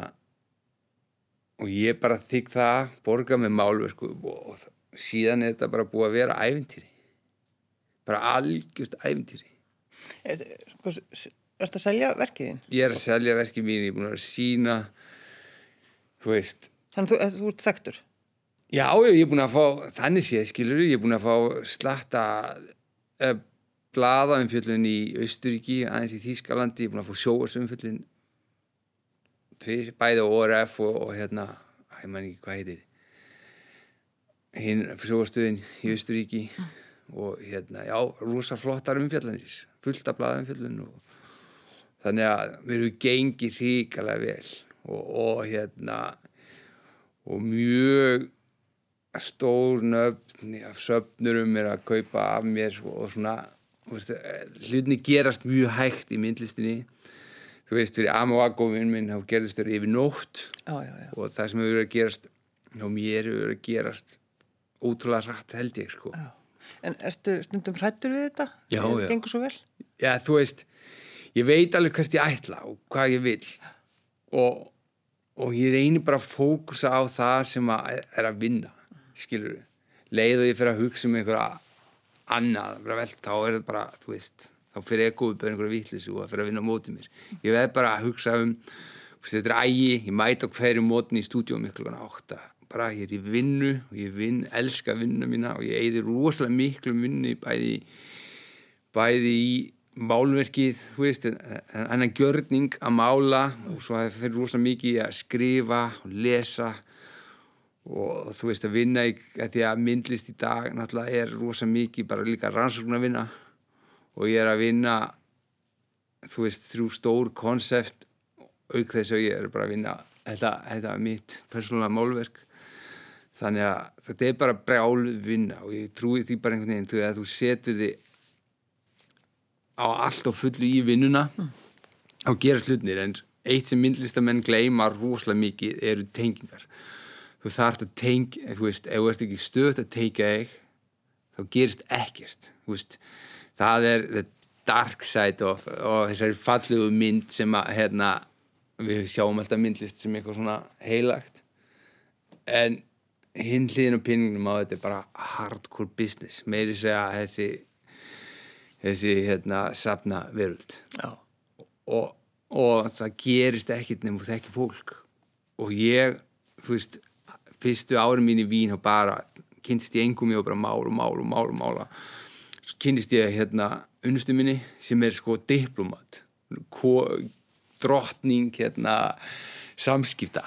[1.62, 4.66] og ég bara þykk það, borga með málverku og
[5.00, 6.93] síðan er þetta bara búið að vera ævintýri
[8.08, 9.52] bara algjörst ævintýri
[10.24, 10.40] Er
[11.70, 12.58] þetta að selja verkiðin?
[12.74, 14.78] Ég er að selja verkið mín, ég er búin að sína
[16.24, 18.00] þú veist Þannig að þú, þú ert þektur?
[18.74, 19.66] Já, ég er búin að fá,
[20.00, 21.36] þannig séð, skilur ég er búin að fá
[21.70, 22.24] slatta
[23.22, 23.36] eh,
[23.94, 28.02] blaðaumfjöllun í Austuríki, aðeins í Þýskalandi ég er búin að fá sjóarsumfjöllun
[30.02, 31.46] bæði á ORF og, og hérna,
[32.02, 32.82] ég man ekki hvað heitir
[34.64, 36.42] hinn sjóarstöðin í Austuríki
[37.14, 41.18] og hérna, já, rosa flottar umfjallanir fullt af blaðaumfjöllun og
[42.04, 46.00] þannig að við erum gengið ríkalega vel og, og hérna
[47.24, 48.30] og mjög
[49.22, 53.38] stór nöfn af söfnurum er að kaupa af mér og svona
[53.92, 56.84] hlutinni gerast mjög hægt í myndlistinni.
[57.68, 61.10] Þú veist, fyrir Amoagófinn minn þá gerðist þau yfir nótt já, já, já.
[61.16, 62.30] og það sem hefur verið að gerast
[62.80, 64.18] og mér hefur verið að gerast
[64.84, 66.12] ótrúlega rætt held ég sko
[66.84, 68.48] En ertu stundum hrættur við þetta?
[68.74, 69.08] Já, já.
[69.12, 69.56] Gengur svo vel?
[70.02, 70.64] Já, þú veist,
[71.38, 73.50] ég veit alveg hvert ég ætla og hvað ég vil
[74.34, 74.64] og,
[75.40, 78.74] og ég reynir bara að fókusa á það sem að er að vinna
[79.18, 79.68] skilur við,
[80.14, 81.46] leið og ég fyrir að hugsa um einhverja
[82.34, 85.54] annað bara vel, þá er þetta bara, þú veist þá fyrir ég að góða bara
[85.54, 87.12] einhverja vitlisu og það fyrir að vinna mótið mér,
[87.44, 88.56] ég veið bara að hugsa um
[89.24, 92.40] þetta er ægi, ég mæta hverju mótin í stúdíum miklu átta
[92.74, 96.58] bara ég er í vinnu og ég vinn, elska vinnu mína og ég eigði rosalega
[96.58, 97.76] miklu vinnu bæði,
[98.96, 99.56] bæði í
[99.94, 105.16] málverkið, þú veist en að gjörning að mála og svo það fyrir rosalega mikið að
[105.20, 106.72] skrifa og lesa
[107.84, 111.76] og þú veist að vinna í, að því að myndlist í dag náttúrulega er rosalega
[111.76, 113.28] mikið bara líka rannsókn að vinna
[114.18, 114.96] og ég er að vinna
[116.32, 118.08] þú veist þrjú stór konsept
[118.74, 122.42] auk þess að ég er bara að vinna þetta, þetta er mitt persónulega málverk
[123.44, 127.04] þannig að þetta er bara brjál vinna og ég trúi því bara einhvern veginn þú,
[127.04, 127.94] að þú setur þið
[129.84, 131.54] á allt og fullu í vinnuna mm.
[132.30, 136.68] á gera slutnir en eitt sem myndlistamenn gleima rosalega mikið eru tengingar
[137.44, 140.54] þú þarfst að tengja, þú veist, ef þú ert ekki stöðt að tengja þig
[141.34, 143.00] þá gerist ekkert, veist
[143.60, 144.24] það er the
[144.70, 148.14] dark side of og þessari fallegu mynd sem að, hérna,
[148.80, 151.44] við sjáum alltaf myndlist sem eitthvað svona heilagt
[152.48, 152.80] en
[153.34, 157.48] hinn hlýðin og pinningnum á þetta er bara hardcore business, meiri segja þessi
[158.84, 160.78] þessi, hérna, sapna veröld
[161.88, 162.14] og,
[162.54, 164.96] og það gerist ekkert nefnum þekki fólk.
[165.62, 166.18] Og ég,
[166.68, 167.00] veist
[167.64, 169.20] fyrstu árum mín í Vín og bara
[169.64, 171.88] kynst ég engum og bara og mála og mála
[172.64, 176.24] svo kynst ég hérna unnustu minni sem er sko diplomat.
[177.84, 179.16] Drottning hérna
[179.76, 180.44] samskipta.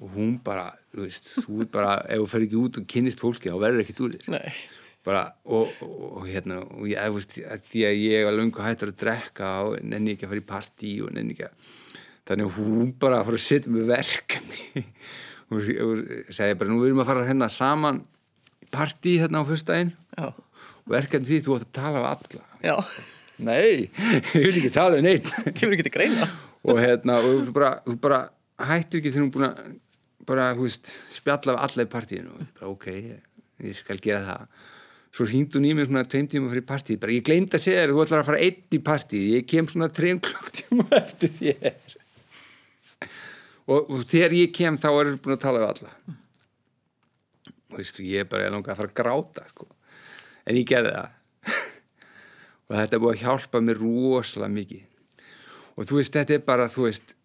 [0.00, 3.24] Og hún bara, þú veist, þú er bara ef þú fer ekki út og kynist
[3.24, 4.62] fólki þá verður ekkert úr þér.
[5.06, 7.38] Bara, og, og, og hérna og ég, þú veist,
[7.70, 10.96] því að ég var lungu hættur að drekka og nenni ekki að fara í partí
[11.04, 11.76] og nenni ekki að
[12.28, 14.84] þannig að hún bara fór að setja með verkefni.
[15.48, 18.02] Og segja bara nú erum við að fara hérna saman
[18.60, 20.26] í partí hérna á fyrstæðin Já.
[20.28, 22.42] og verkefni því þú átt að tala af alla.
[22.60, 22.74] Já,
[23.46, 23.88] nei,
[24.36, 26.28] ég vil ekki tala um neitt kemur ekki til greina.
[26.68, 27.70] og hérna og þú bara,
[28.02, 28.20] bara
[28.68, 29.62] hættir ekki þegar hún búin að
[30.28, 32.34] bara, þú veist, spjalla af alla í partíinu.
[32.34, 32.88] Og bara, ok,
[33.64, 34.66] ég, skal gera það.
[35.18, 37.80] Svo hringd hún í mig svona tveim tíma fyrir partíð, bara ég gleymd að segja
[37.82, 41.96] þér þú ætlar að fara einn í partíð, ég kem svona trefn klukktíma eftir þér.
[43.68, 46.16] Og, og þegar ég kem þá er það búin að tala af alla.
[47.68, 49.68] Og veistu, ég er bara langa að fara að gráta sko.
[50.48, 51.16] en ég gerði það.
[52.68, 54.86] Og þetta búið að hjálpa mér rosalega mikið.
[55.76, 57.17] Og þú veist, þetta er bara, þú veist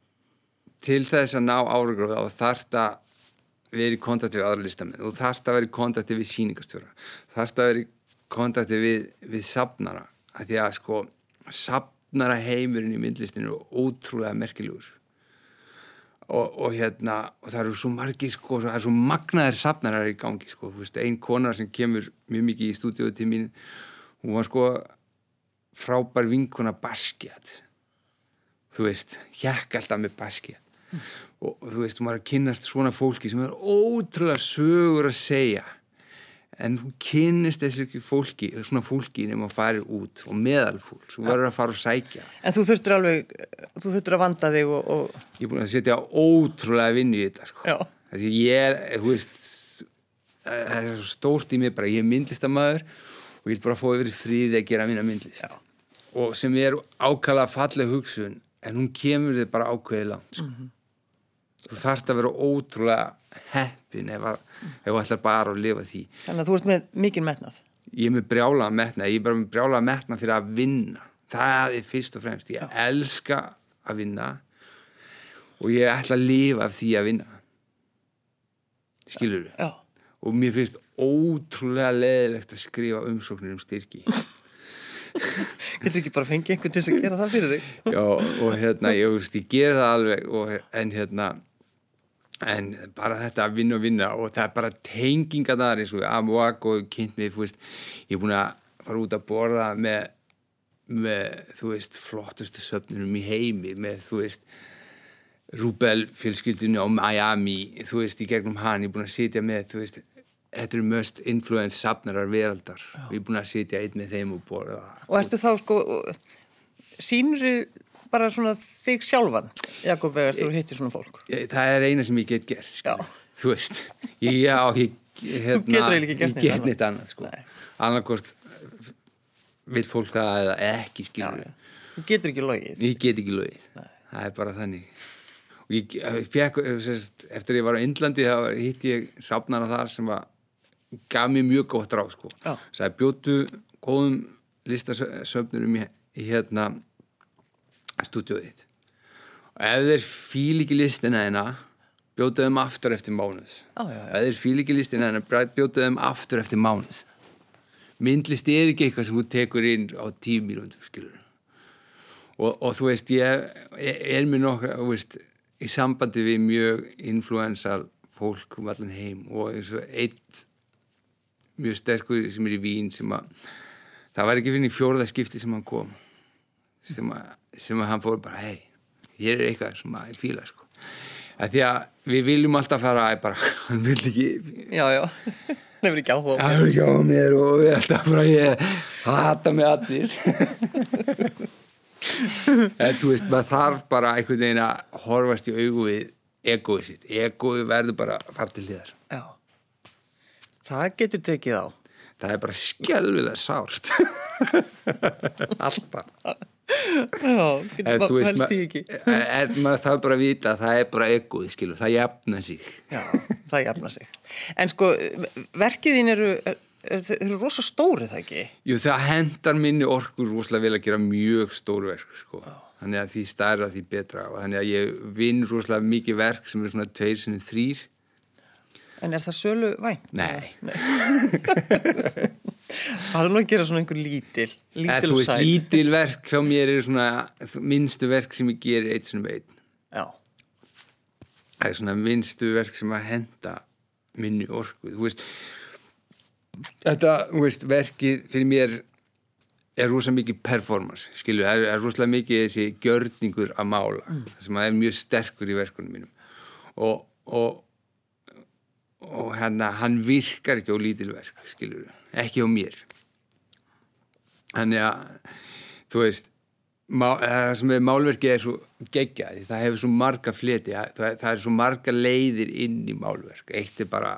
[0.83, 2.85] til þess að ná áraugróð þá þarf þetta
[3.73, 5.03] verið í kontakti við aðra listamenn.
[5.03, 6.89] Og þarf þetta að vera í kontakti við síningastjóra
[7.33, 7.87] þarf þetta að vera í
[8.33, 10.99] kontakti við, við safnara, að því að sko
[11.53, 14.89] safnara heimurinn í myndlistinu er ótrúlega merkilegur.
[16.33, 20.15] Og, og hérna og það eru svo margi sko, það eru svo magnaðir safnarar í
[20.17, 23.49] gangi sko, þú veist, ein konar sem kemur mjög mikið í stúdíóðu til mín
[24.23, 24.65] hún var sko
[25.77, 27.59] frábær vinkona Basquiat.
[28.73, 30.62] Þú veist, hjekk alltaf með Basquiat
[31.43, 35.63] og, þú veist, maður að kynnast svona fólki sem er ótrúlega sögur að segja
[36.61, 41.49] en þú kynnist þessu fólki svona fólki nema að fara út og meðalfólk, þú verður
[41.49, 43.33] að fara og sækja En þú þurftur alveg,
[43.79, 47.23] þú þurftur að vanda þig og, og ég er búin að setja ótrúlega vinn í
[47.25, 47.79] þetta sko.
[48.13, 49.41] Því ég er, þú veist
[50.43, 52.85] það er svo stórt í mig bara, ég er myndlistamæður
[53.43, 55.51] og ég vil bara fá yfir fríði að gera mína myndlist Já.
[56.19, 60.49] og sem er ákala falleg hugsun en hún kemur þig bara ákveði langt sko.
[61.67, 64.41] Þú þarft að vera ótrúlega heppin ef, að,
[64.85, 66.03] þú ætlar bara að lifa því.
[66.25, 67.59] Þannig að þú ert með mikinn metnað.
[67.93, 70.49] ég er með brjála að metna ég er bara með brjála að metna fyrir að
[70.59, 71.05] vinna.
[71.33, 72.51] Það er fyrst og fremst.
[72.53, 73.39] Ég elska
[73.89, 74.27] að vinna
[75.63, 77.39] og ég ætla að lifa af því að vinna.
[79.13, 79.69] Skilur Já.
[80.23, 84.03] og mér finnst ótrúlega leðilegt að skrifa umsóknir um styrki.
[85.83, 87.65] Getur ekki bara fengið einhvern til að gera það fyrir þig?
[87.93, 88.05] Já,
[88.45, 91.27] og hérna, ég, ég ger það alveg og, en hérna
[92.49, 96.05] en bara þetta að vinna og vinna og það er bara tenginga þar eins og
[96.09, 97.59] Amuak og kynnt mig, veist
[98.09, 98.53] ég er búin að
[98.83, 100.11] fara út að borða með,
[100.91, 104.47] með þú veist flottustu söfnunum í heimi með, þú veist
[105.53, 109.67] Rúbel fjölskyldinu á Miami þú veist, í gegnum hann, ég er búin að sitja með
[109.69, 109.99] þú veist,
[110.53, 114.45] þetta eru mest influence safnarar veraldar, ég er búin að sitja einn með þeim og
[114.49, 114.81] borða.
[115.09, 115.77] Og ertu þá sko,
[117.01, 117.53] sínri
[118.13, 119.49] bara svona þig sjálfan,
[119.83, 121.19] Jakob Vegar, þú hittir svona fólk?
[121.33, 122.93] Ég- það er eina sem ég get gert sko.
[123.41, 123.81] Þú veist
[124.21, 127.09] ég, já, ég, hérna, getur eiginlega ekki gert neitt annað.
[127.15, 127.31] sko.
[127.83, 128.33] Annarkort
[129.73, 131.29] vil fólk það eða ekki já.
[131.95, 132.77] Þú getur ekki logið.
[132.83, 133.65] ég get ekki lögið
[134.13, 134.85] það er bara þannig
[135.63, 135.93] og ég,
[136.29, 140.25] fekk, sérst, eftir ég var á Indlandi þá hitt ég sápnara þar sem var,
[141.09, 142.29] gaf mér mjög gott ráð sko.
[142.43, 142.57] Já.
[142.75, 143.37] sagði bjótu
[143.81, 144.17] góðum
[144.69, 146.67] listasöfnurum í hérna
[148.07, 148.65] stúdíóið þitt
[149.53, 151.45] og ef þeir fíl ekki listina þeina
[152.17, 153.51] bjótu þeim aftur eftir mánuð.
[153.73, 154.05] Já, já, já.
[154.09, 157.03] ef þeir fíl ekki listina þeina bjótu þeim aftur eftir mánuð.
[158.03, 161.19] Myndlist er ekki eitthvað sem þú tekur inn á tíu mínúndum skilur
[162.37, 163.45] og, og þú veist ég
[163.77, 165.19] er, mér nokkra veist,
[165.61, 170.45] í sambandi við mjög influensal fólk um allan heim og eins og eitt
[171.61, 173.29] mjög sterkur sem er í Vín sem að
[174.13, 175.93] það var ekki fyrir í fjórða skipti sem hann kom
[176.87, 177.23] sem að,
[177.65, 178.57] sem að hann fór bara hei,
[179.19, 180.61] hér er eitthvað sem að ég fíla sko
[181.43, 181.77] að því að
[182.13, 184.27] við viljum alltaf fara að bara, hann vil ekki
[184.73, 185.03] Já, já.
[185.83, 188.61] Það hefur ekki á Það er ekki á mér og við alltaf bara ég
[189.03, 190.11] hata mig allir
[192.83, 196.03] en þú veist maður þarf bara einhvern veginn að horfast í augu við
[196.53, 199.21] egoið sitt egoið verður bara að fara til hliðar Já.
[200.63, 201.65] Það getur tekið á.
[202.23, 203.85] það er bara skelvilega sárt
[205.59, 206.07] alltaf
[207.23, 208.81] Já, getur veist helst maður í ekki.
[209.11, 212.61] en maður þarf bara að vita að það er bara egoið skilur, það jafna sig
[212.93, 213.01] Já,
[213.51, 214.11] það jafna sig.
[214.63, 214.91] En sko,
[215.63, 218.45] verkið þín eru, eru, eru rosa stóri það ekki?
[218.71, 222.43] Jú, það hendar minni orkur rosalega vel að gera mjög stór verk sko.
[222.83, 226.63] þannig að því stærra því betra og þannig að ég vinn rosalega mikið verk sem
[226.63, 227.89] eru svona tveir sinni þrýr
[229.03, 230.05] En er það sölu vænt?
[230.15, 230.47] Nei,
[232.73, 235.41] Það er nú að gera svona einhver lítil, lítil þú veist, sæl.
[235.45, 237.07] lítil verk hjá mér er svona
[237.61, 239.59] minnstu verk sem ég gerir eitt svona einn.
[239.93, 240.05] Já,
[241.57, 243.57] það er svona minnstu verk sem að henda
[244.19, 245.25] minni orku þú veist.
[246.85, 248.79] Þetta, þú veist, verkið fyrir mér
[249.73, 254.25] er rosa mikið performance, skilju, er, er rosa mikið þessi gjörningur að mála mm.
[254.45, 256.11] sem er mjög sterkur í verkunum mínum.
[256.77, 257.63] Og, og
[259.03, 261.83] og hérna, hann virkar ekki á lítilverk, skilju,
[262.13, 262.77] ekki á mér.
[264.53, 265.07] Þannig að
[265.93, 266.29] þú veist
[266.93, 268.55] má, það sem er málverkið er svo
[268.93, 273.53] geggjaði, það hefur svo marga fleti það, það er svo marga leiðir inn í málverk,
[273.55, 274.17] eitt er bara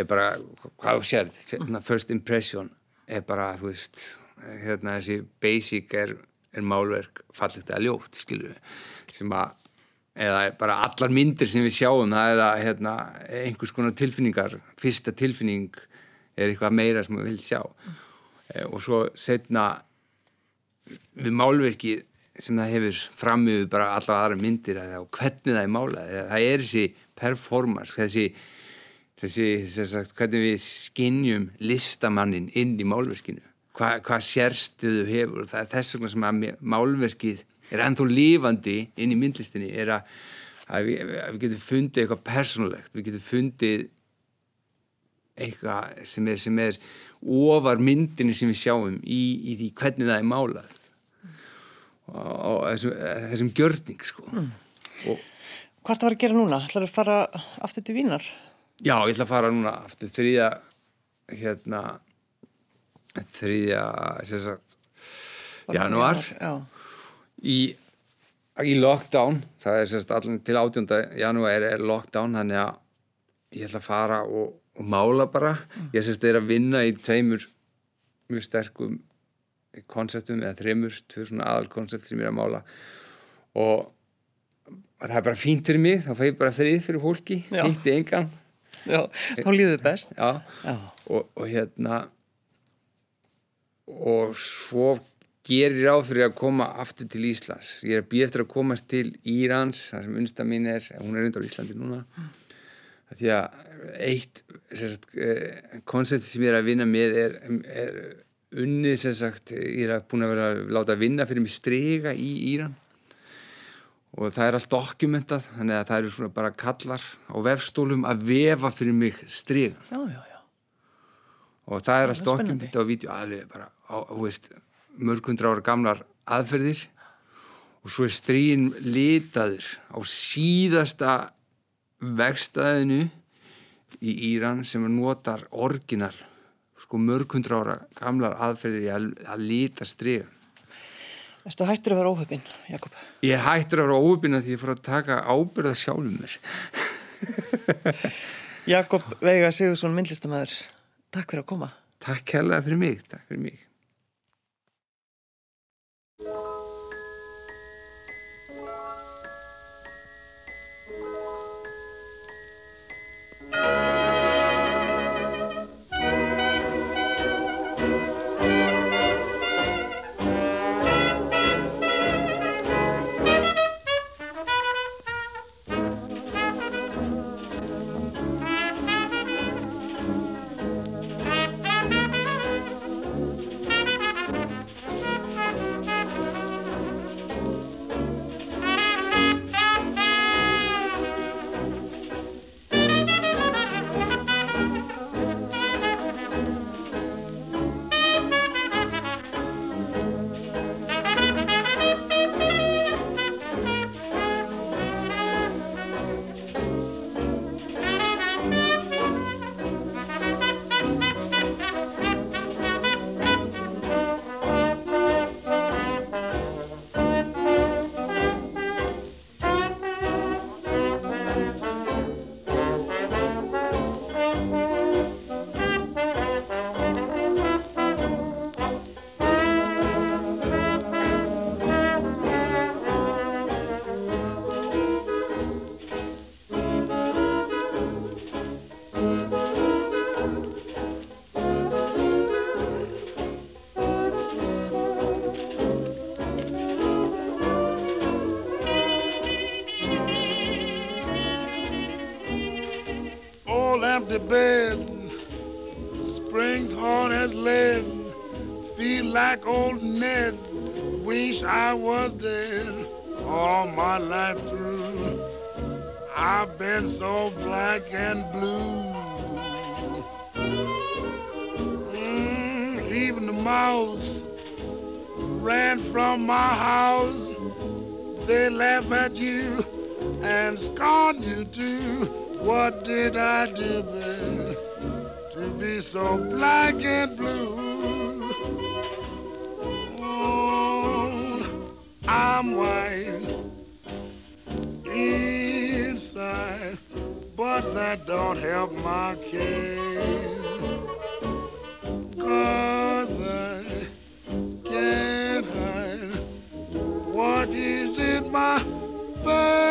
[0.00, 0.32] er bara,
[0.80, 1.30] hvað sér
[1.84, 2.70] first impression
[3.06, 4.02] er bara, þú veist
[4.64, 6.14] hérna þessi basic er,
[6.52, 8.54] er málverk fallegt að ljótt, skilju
[9.12, 9.58] sem að
[10.22, 12.96] eða bara allar myndir sem við sjáum það er að hérna,
[13.44, 15.70] einhvers konar tilfinningar fyrsta tilfinning
[16.36, 17.60] er eitthvað meira sem við viljum sjá.
[18.52, 19.66] E, og svo setna
[21.18, 21.98] við málverki
[22.40, 26.64] sem það hefur framöfu bara allar aðra myndir eða hvernig það er málað það er
[26.64, 26.84] þessi
[27.18, 28.26] performance þessi,
[29.20, 33.44] þessi, þessi hvernig við skinnjum listamannin inn í málverkinu.
[33.76, 39.14] Hva, hvað sérstuðu hefur það er þess vegna sem að málverkið er ennþá lífandi inn
[39.14, 40.10] í myndlistinni er að,
[40.68, 43.86] að, við, að við getum fundið eitthvað persónulegt, við getum fundið
[45.46, 46.78] eitthvað sem er, sem er
[47.22, 50.78] ofar myndinni sem við sjáum í, í því hvernig það er málað
[52.12, 52.96] og þessum,
[53.32, 54.48] þessum gjörning sko mm.
[55.12, 55.28] og,
[55.82, 56.58] Hvað er það að gera núna?
[56.70, 57.14] það að fara
[57.66, 58.26] aftur til Vínar?
[58.82, 60.50] Já, ég ætla að fara núna aftur þrýja
[61.32, 61.82] hérna
[63.34, 63.86] þrýja
[64.28, 64.78] sagt
[65.72, 66.52] januar já
[67.42, 67.58] í,
[68.62, 70.88] í lockdown það er sérst allir til 18.
[71.20, 75.56] janúar er lockdown þannig að ég ætla að fara og, og mála bara.
[75.92, 77.44] Ég sérst er að vinna í tveimur
[78.32, 79.00] mjög sterkum
[79.88, 82.62] konseptum eða þreymur, tvö svona aðalkoncept sem ég er að mála.
[83.58, 83.92] Og
[85.02, 88.28] það er bara fínt fyrir mig þá fæ ég bara frið fyrir fólki hitti engan.
[88.88, 89.06] Já,
[89.38, 90.12] þá líður best.
[90.16, 90.76] Já, Já.
[91.12, 92.02] Og, og hérna
[93.92, 94.94] og svo
[95.46, 97.80] gerir á fyrir að koma aftur til Íslands.
[97.86, 101.18] Ég er að býja eftir að komast til Írans þar sem unnsta mín er, hún
[101.18, 102.04] er undan Íslandi núna.
[102.04, 102.30] mm.
[103.18, 103.62] Því að
[104.02, 107.38] eitt eh, koncept sem ég er að vinna með er,
[107.72, 107.98] er
[108.62, 111.54] unnið sem sagt, ég er að búin að vera að láta að vinna fyrir mig
[111.54, 112.74] strega í Íran.
[114.12, 118.26] Og það er allt dokumentað þannig að það eru svona bara kallar á vefstólum að
[118.28, 120.40] vefa fyrir mig strega já, já, já.
[121.64, 124.50] og það er allt dokumentað á vídeo alveg bara, á, þú veist
[125.00, 126.84] mörgundra ára gamlar aðferðir.
[127.82, 131.14] Og svo er stríin litaður á síðasta
[132.02, 133.06] vegstæðinu
[134.02, 136.14] í Íran sem notar orginal
[136.82, 140.38] sko mörgundra ára gamlar aðferðir í að, að lita stríin
[141.42, 142.94] Erstu hættur að vera óhöfin, Jakob?
[143.26, 146.36] Ég hættur að vera óhöfin að því ég fór að taka ábyrða sjálfum mér.
[148.76, 150.54] Jakob Veiga Sigursson, myndlistamæður
[151.12, 151.72] Takk fyrir að koma.
[152.02, 153.71] Takk hella fyrir mig, takk fyrir mig
[254.12, 254.78] empty bed,
[256.16, 257.84] spring corn has lead,
[258.76, 260.38] feel like old Ned,
[261.04, 262.86] wish I was dead
[263.24, 265.22] all my life through.
[266.14, 268.92] I've been so black and blue.
[271.94, 274.22] Mm, even the mouse
[275.42, 278.26] ran from my house.
[278.26, 279.64] They laugh at you
[280.22, 282.06] and scorn you too.
[282.40, 284.56] What did I do then
[285.34, 288.30] to be so black and blue?
[290.00, 291.74] Oh,
[292.06, 293.50] I'm white
[294.86, 296.78] inside,
[297.36, 299.92] but that don't help my case.
[307.12, 308.62] What is in my
[309.24, 309.61] bed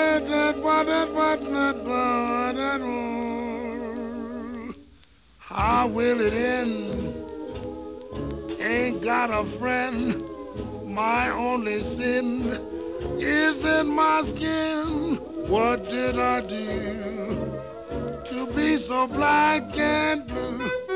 [5.39, 7.15] How will it end?
[8.59, 10.23] Ain't got a friend.
[10.85, 12.51] My only sin
[13.19, 15.19] is in my skin.
[15.49, 17.61] What did I do
[18.29, 20.90] to be so black and blue?